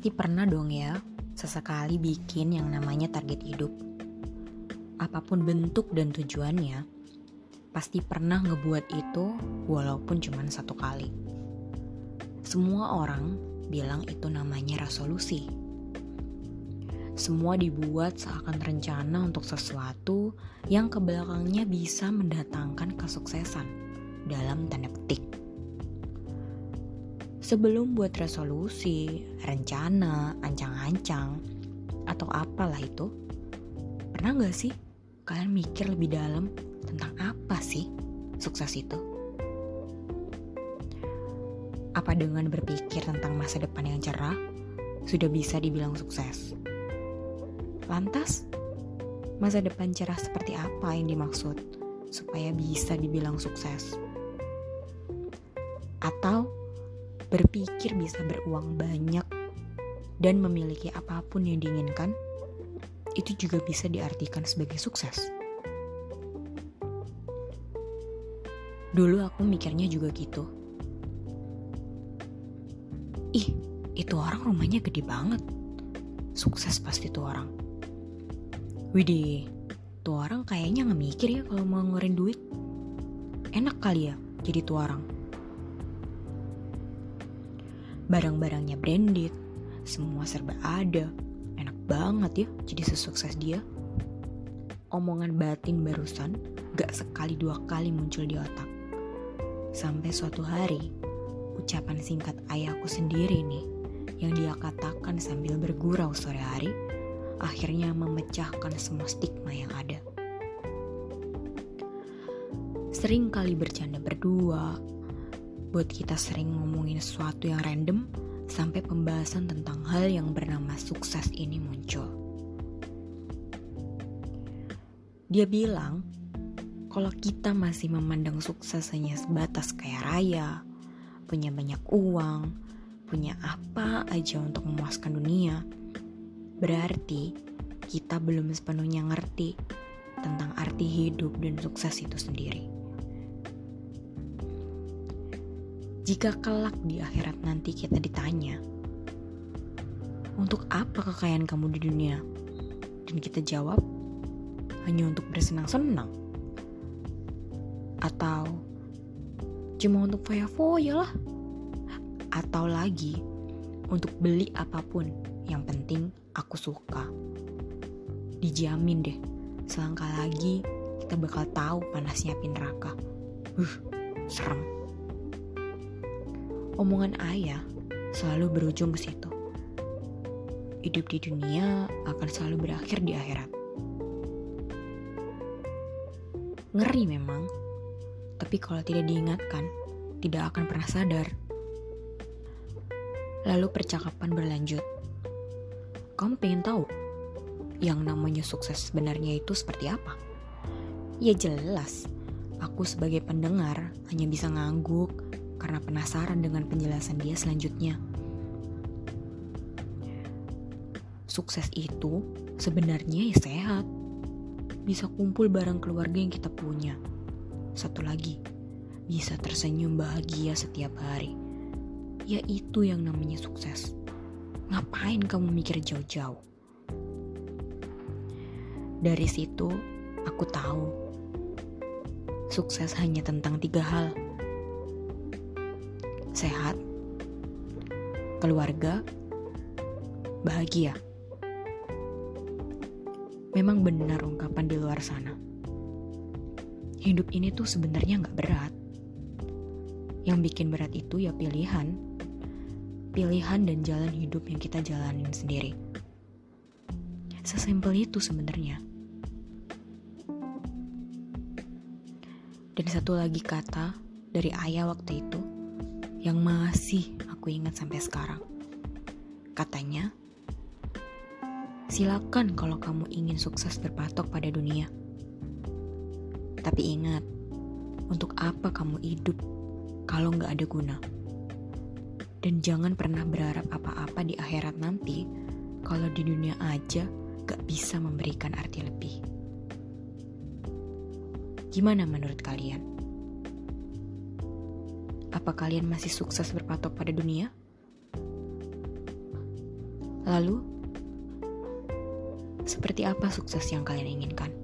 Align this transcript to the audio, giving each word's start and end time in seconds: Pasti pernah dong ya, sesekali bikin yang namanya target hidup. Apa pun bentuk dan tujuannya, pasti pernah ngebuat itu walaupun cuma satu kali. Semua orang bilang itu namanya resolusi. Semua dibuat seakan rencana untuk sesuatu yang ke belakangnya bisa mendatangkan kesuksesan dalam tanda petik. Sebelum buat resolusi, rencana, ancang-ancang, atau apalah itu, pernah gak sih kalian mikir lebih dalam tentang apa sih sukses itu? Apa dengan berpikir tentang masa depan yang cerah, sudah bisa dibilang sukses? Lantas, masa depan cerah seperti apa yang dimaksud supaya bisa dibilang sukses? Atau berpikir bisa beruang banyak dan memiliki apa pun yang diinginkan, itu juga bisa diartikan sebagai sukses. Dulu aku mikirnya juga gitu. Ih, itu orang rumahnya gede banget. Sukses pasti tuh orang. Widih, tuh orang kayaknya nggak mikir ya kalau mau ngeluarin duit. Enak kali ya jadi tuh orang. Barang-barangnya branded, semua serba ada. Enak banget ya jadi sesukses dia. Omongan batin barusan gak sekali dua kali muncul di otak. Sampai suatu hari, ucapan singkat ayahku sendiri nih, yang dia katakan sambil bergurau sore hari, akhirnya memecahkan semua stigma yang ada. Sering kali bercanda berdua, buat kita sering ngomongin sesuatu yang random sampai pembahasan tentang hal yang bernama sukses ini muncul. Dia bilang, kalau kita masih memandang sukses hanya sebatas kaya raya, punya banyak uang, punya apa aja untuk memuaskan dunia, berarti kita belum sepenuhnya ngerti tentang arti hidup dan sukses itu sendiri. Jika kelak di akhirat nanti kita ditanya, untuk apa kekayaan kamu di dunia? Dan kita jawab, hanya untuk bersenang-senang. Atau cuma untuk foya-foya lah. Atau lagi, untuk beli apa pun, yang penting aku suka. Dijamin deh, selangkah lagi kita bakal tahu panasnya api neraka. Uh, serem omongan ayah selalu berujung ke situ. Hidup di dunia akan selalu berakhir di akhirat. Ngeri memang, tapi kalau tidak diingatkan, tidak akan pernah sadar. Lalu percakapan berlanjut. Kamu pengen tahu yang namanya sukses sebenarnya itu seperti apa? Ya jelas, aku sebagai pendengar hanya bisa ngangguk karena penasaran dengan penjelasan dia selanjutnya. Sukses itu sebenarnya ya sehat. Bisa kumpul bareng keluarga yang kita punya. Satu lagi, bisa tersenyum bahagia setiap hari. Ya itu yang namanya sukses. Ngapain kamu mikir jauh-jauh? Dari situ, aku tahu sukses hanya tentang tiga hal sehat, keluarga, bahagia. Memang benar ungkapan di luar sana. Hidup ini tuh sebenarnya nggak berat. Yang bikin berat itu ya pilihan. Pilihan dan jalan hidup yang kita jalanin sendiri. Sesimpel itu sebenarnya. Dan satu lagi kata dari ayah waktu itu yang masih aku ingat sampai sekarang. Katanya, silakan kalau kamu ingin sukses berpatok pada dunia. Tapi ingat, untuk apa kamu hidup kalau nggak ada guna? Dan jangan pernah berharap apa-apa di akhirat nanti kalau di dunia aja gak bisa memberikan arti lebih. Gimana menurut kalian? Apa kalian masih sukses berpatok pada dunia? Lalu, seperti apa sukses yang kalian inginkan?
Pasti 0.00 0.16
pernah 0.16 0.48
dong 0.48 0.72
ya, 0.72 0.96
sesekali 1.36 2.00
bikin 2.00 2.56
yang 2.56 2.72
namanya 2.72 3.12
target 3.12 3.44
hidup. 3.44 3.68
Apa 4.96 5.20
pun 5.20 5.44
bentuk 5.44 5.92
dan 5.92 6.08
tujuannya, 6.08 6.88
pasti 7.68 8.00
pernah 8.00 8.40
ngebuat 8.40 8.96
itu 8.96 9.36
walaupun 9.68 10.16
cuma 10.24 10.40
satu 10.48 10.72
kali. 10.72 11.12
Semua 12.40 12.96
orang 12.96 13.36
bilang 13.68 14.00
itu 14.08 14.24
namanya 14.32 14.88
resolusi. 14.88 15.52
Semua 17.12 17.60
dibuat 17.60 18.16
seakan 18.16 18.56
rencana 18.56 19.28
untuk 19.28 19.44
sesuatu 19.44 20.32
yang 20.72 20.88
ke 20.88 20.96
belakangnya 20.96 21.68
bisa 21.68 22.08
mendatangkan 22.08 22.96
kesuksesan 22.96 23.68
dalam 24.24 24.64
tanda 24.64 24.88
petik. 24.88 25.39
Sebelum 27.50 27.98
buat 27.98 28.14
resolusi, 28.14 29.26
rencana, 29.42 30.38
ancang-ancang, 30.38 31.34
atau 32.06 32.30
apalah 32.30 32.78
itu, 32.78 33.10
pernah 34.14 34.38
gak 34.38 34.54
sih 34.54 34.70
kalian 35.26 35.50
mikir 35.50 35.90
lebih 35.90 36.14
dalam 36.14 36.46
tentang 36.86 37.10
apa 37.18 37.58
sih 37.58 37.90
sukses 38.38 38.78
itu? 38.78 38.94
Apa 41.98 42.14
dengan 42.14 42.46
berpikir 42.46 43.02
tentang 43.02 43.34
masa 43.34 43.58
depan 43.58 43.82
yang 43.82 43.98
cerah, 43.98 44.38
sudah 45.10 45.26
bisa 45.26 45.58
dibilang 45.58 45.98
sukses? 45.98 46.54
Lantas, 47.90 48.46
masa 49.42 49.58
depan 49.58 49.90
cerah 49.90 50.22
seperti 50.22 50.54
apa 50.54 50.94
yang 50.94 51.10
dimaksud 51.10 51.58
supaya 52.14 52.54
bisa 52.54 52.94
dibilang 52.94 53.42
sukses? 53.42 53.98
Atau 55.98 56.59
berpikir 57.30 57.94
bisa 57.94 58.18
beruang 58.26 58.74
banyak 58.74 59.24
dan 60.18 60.42
memiliki 60.42 60.90
apa 60.92 61.22
pun 61.24 61.46
yang 61.46 61.62
diinginkan, 61.62 62.12
itu 63.14 63.46
juga 63.46 63.62
bisa 63.64 63.86
diartikan 63.86 64.44
sebagai 64.44 64.76
sukses. 64.76 65.30
Dulu 68.90 69.22
aku 69.22 69.46
mikirnya 69.46 69.86
juga 69.86 70.10
gitu. 70.10 70.44
Ih, 73.30 73.54
itu 73.94 74.14
orang 74.18 74.42
rumahnya 74.42 74.82
gede 74.82 75.06
banget. 75.06 75.38
Sukses 76.34 76.82
pasti 76.82 77.06
tuh 77.06 77.30
orang. 77.30 77.46
Widih, 78.90 79.46
tuh 80.02 80.18
orang 80.18 80.42
kayaknya 80.42 80.90
nggak 80.90 80.98
mikir 80.98 81.28
ya 81.30 81.42
kalau 81.46 81.62
mau 81.62 81.86
ngeluarin 81.86 82.18
duit. 82.18 82.38
Enak 83.54 83.78
kali 83.78 84.10
ya 84.10 84.14
jadi 84.42 84.66
tuh 84.66 84.76
orang. 84.82 85.19
Barang-barangnya 88.10 88.74
branded, 88.74 89.30
semua 89.86 90.26
serba 90.26 90.58
ada. 90.66 91.06
Enak 91.54 91.76
banget 91.86 92.32
ya 92.42 92.46
jadi 92.66 92.82
sesukses 92.90 93.38
dia. 93.38 93.62
Omongan 94.90 95.38
batin 95.38 95.86
barusan 95.86 96.34
gak 96.74 96.90
sekali 96.90 97.38
dua 97.38 97.62
kali 97.70 97.94
muncul 97.94 98.26
di 98.26 98.34
otak. 98.34 98.66
Sampai 99.70 100.10
suatu 100.10 100.42
hari, 100.42 100.90
ucapan 101.54 102.02
singkat 102.02 102.34
ayahku 102.50 102.90
sendiri 102.90 103.46
nih, 103.46 103.64
yang 104.18 104.34
dia 104.34 104.58
katakan 104.58 105.22
sambil 105.22 105.54
bergurau 105.54 106.10
sore 106.10 106.42
hari, 106.42 106.74
akhirnya 107.38 107.94
memecahkan 107.94 108.74
semua 108.74 109.06
stigma 109.06 109.54
yang 109.54 109.70
ada. 109.78 110.02
Sering 112.90 113.30
kali 113.30 113.54
bercanda 113.54 114.02
berdua, 114.02 114.74
buat 115.70 115.86
kita 115.86 116.18
sering 116.18 116.50
ngomongin 116.50 116.98
sesuatu 116.98 117.46
yang 117.46 117.62
random 117.62 118.10
sampai 118.50 118.82
pembahasan 118.82 119.46
tentang 119.46 119.86
hal 119.86 120.10
yang 120.10 120.34
bernama 120.34 120.74
sukses 120.74 121.30
ini 121.30 121.62
muncul. 121.62 122.10
Dia 125.30 125.46
bilang, 125.46 126.02
kalau 126.90 127.14
kita 127.14 127.54
masih 127.54 127.94
memandang 127.94 128.42
sukses 128.42 128.90
hanya 128.90 129.14
sebatas 129.14 129.70
kaya 129.70 130.02
raya, 130.02 130.66
punya 131.30 131.54
banyak 131.54 131.78
uang, 131.86 132.50
punya 133.06 133.38
apa 133.38 134.02
aja 134.10 134.42
untuk 134.42 134.66
memuaskan 134.66 135.22
dunia, 135.22 135.62
berarti 136.58 137.30
kita 137.86 138.18
belum 138.18 138.50
sepenuhnya 138.50 139.06
ngerti 139.06 139.54
tentang 140.18 140.50
arti 140.58 140.86
hidup 140.86 141.38
dan 141.38 141.54
sukses 141.62 142.02
itu 142.02 142.18
sendiri. 142.18 142.79
Jika 146.10 146.34
kelak 146.42 146.74
di 146.82 146.98
akhirat 146.98 147.38
nanti 147.46 147.70
kita 147.70 148.02
ditanya, 148.02 148.58
untuk 150.34 150.66
apa 150.66 151.06
kekayaan 151.06 151.46
kamu 151.46 151.70
di 151.78 151.86
dunia? 151.86 152.18
Dan 153.06 153.22
kita 153.22 153.38
jawab, 153.38 153.78
hanya 154.90 155.06
untuk 155.06 155.22
bersenang-senang. 155.30 156.10
Atau 158.02 158.58
cuma 159.78 160.02
untuk 160.02 160.26
foya-foya 160.26 161.06
lah. 161.06 161.14
Atau 162.34 162.66
lagi, 162.66 163.14
untuk 163.86 164.10
beli 164.18 164.50
apa 164.58 164.82
pun, 164.82 165.06
yang 165.46 165.62
penting 165.62 166.10
aku 166.34 166.58
suka. 166.58 167.06
Dijamin 168.42 168.98
deh, 169.06 169.18
selangkah 169.70 170.10
lagi 170.18 170.58
kita 171.06 171.14
bakal 171.14 171.46
tahu 171.54 171.78
panasnya 171.94 172.34
api 172.34 172.50
neraka. 172.50 172.98
Uh, 173.54 173.78
serem 174.26 174.79
omongan 176.80 177.12
ayah 177.28 177.60
selalu 178.16 178.48
berujung 178.56 178.96
ke 178.96 179.04
situ. 179.04 179.28
Hidup 180.80 181.12
di 181.12 181.20
dunia 181.20 181.84
akan 182.08 182.28
selalu 182.32 182.56
berakhir 182.72 183.04
di 183.04 183.12
akhirat. 183.12 183.52
Ngeri 186.72 187.04
memang, 187.04 187.44
tapi 188.40 188.56
kalau 188.56 188.80
tidak 188.80 189.04
diingatkan, 189.04 189.68
tidak 190.24 190.56
akan 190.56 190.64
pernah 190.64 190.88
sadar. 190.88 191.28
Lalu 193.44 193.66
percakapan 193.68 194.32
berlanjut. 194.32 194.84
Kamu 196.16 196.40
pengen 196.40 196.64
tahu 196.64 196.88
yang 197.84 198.00
namanya 198.00 198.40
sukses 198.40 198.88
sebenarnya 198.88 199.36
itu 199.36 199.52
seperti 199.52 199.92
apa? 199.92 200.16
Ya 201.20 201.36
jelas, 201.36 202.08
aku 202.56 202.88
sebagai 202.88 203.20
pendengar 203.20 203.92
hanya 204.08 204.24
bisa 204.24 204.48
ngangguk 204.48 205.29
karena 205.60 205.76
penasaran 205.76 206.40
dengan 206.40 206.64
penjelasan 206.64 207.20
dia 207.20 207.36
selanjutnya. 207.36 208.00
Sukses 211.28 211.68
itu 211.76 212.24
sebenarnya 212.56 213.30
ya 213.30 213.36
sehat. 213.38 213.84
Bisa 214.82 215.06
kumpul 215.06 215.52
bareng 215.52 215.78
keluarga 215.78 216.16
yang 216.16 216.32
kita 216.32 216.48
punya. 216.50 216.96
Satu 217.76 218.02
lagi, 218.02 218.40
bisa 219.06 219.36
tersenyum 219.38 220.00
bahagia 220.00 220.56
setiap 220.56 220.90
hari. 220.98 221.36
Ya 222.24 222.40
itu 222.48 222.82
yang 222.82 223.04
namanya 223.06 223.38
sukses. 223.38 223.94
Ngapain 224.72 225.22
kamu 225.22 225.52
mikir 225.54 225.78
jauh-jauh? 225.78 226.40
Dari 229.00 229.28
situ, 229.28 229.70
aku 230.26 230.44
tahu 230.50 230.84
sukses 232.50 232.90
hanya 232.98 233.22
tentang 233.22 233.62
tiga 233.62 233.80
hal 233.80 234.10
sehat, 236.40 236.72
keluarga, 238.40 239.04
bahagia. 240.40 240.96
Memang 243.52 243.84
benar 243.84 244.24
ungkapan 244.24 244.64
di 244.64 244.80
luar 244.80 244.96
sana. 245.04 245.36
Hidup 246.96 247.28
ini 247.36 247.52
tuh 247.52 247.68
sebenarnya 247.68 248.24
nggak 248.24 248.36
berat. 248.40 248.72
Yang 250.24 250.38
bikin 250.48 250.72
berat 250.72 250.96
itu 250.96 251.20
ya 251.20 251.36
pilihan. 251.36 251.92
Pilihan 253.12 253.60
dan 253.68 253.84
jalan 253.84 254.12
hidup 254.16 254.48
yang 254.48 254.56
kita 254.56 254.80
jalanin 254.80 255.28
sendiri. 255.36 255.76
Sesimpel 257.44 258.08
itu 258.08 258.16
sebenarnya. 258.16 258.80
Dan 262.72 262.86
satu 262.88 263.12
lagi 263.12 263.44
kata 263.44 263.92
dari 264.32 264.48
ayah 264.64 264.88
waktu 264.88 265.20
itu 265.20 265.59
yang 266.20 266.36
masih 266.44 267.16
aku 267.32 267.48
ingat 267.48 267.80
sampai 267.80 267.96
sekarang. 267.96 268.44
Katanya, 269.56 270.12
silakan 271.88 272.52
kalau 272.52 272.76
kamu 272.76 273.08
ingin 273.08 273.40
sukses 273.40 273.80
berpatok 273.80 274.28
pada 274.28 274.52
dunia. 274.52 274.84
Tapi 276.60 276.92
ingat, 276.92 277.24
untuk 278.12 278.36
apa 278.36 278.68
kamu 278.68 279.00
hidup 279.00 279.40
kalau 280.04 280.28
nggak 280.36 280.52
ada 280.52 280.64
guna? 280.68 280.96
Dan 282.44 282.60
jangan 282.60 282.92
pernah 282.92 283.24
berharap 283.24 283.64
apa-apa 283.72 284.20
di 284.20 284.36
akhirat 284.36 284.76
nanti 284.76 285.24
kalau 285.80 286.08
di 286.12 286.20
dunia 286.20 286.52
aja 286.60 287.08
gak 287.48 287.64
bisa 287.64 287.96
memberikan 287.96 288.52
arti 288.56 288.84
lebih. 288.84 289.14
Gimana 291.72 292.04
menurut 292.04 292.40
kalian? 292.40 292.99
Apa 295.30 295.54
kalian 295.54 295.86
masih 295.86 296.10
sukses 296.10 296.50
berpatok 296.50 296.94
pada 296.94 297.14
dunia? 297.14 297.48
Lalu, 300.28 300.62
seperti 302.68 303.02
apa 303.08 303.32
sukses 303.32 303.66
yang 303.72 303.82
kalian 303.82 304.20
inginkan? 304.20 304.59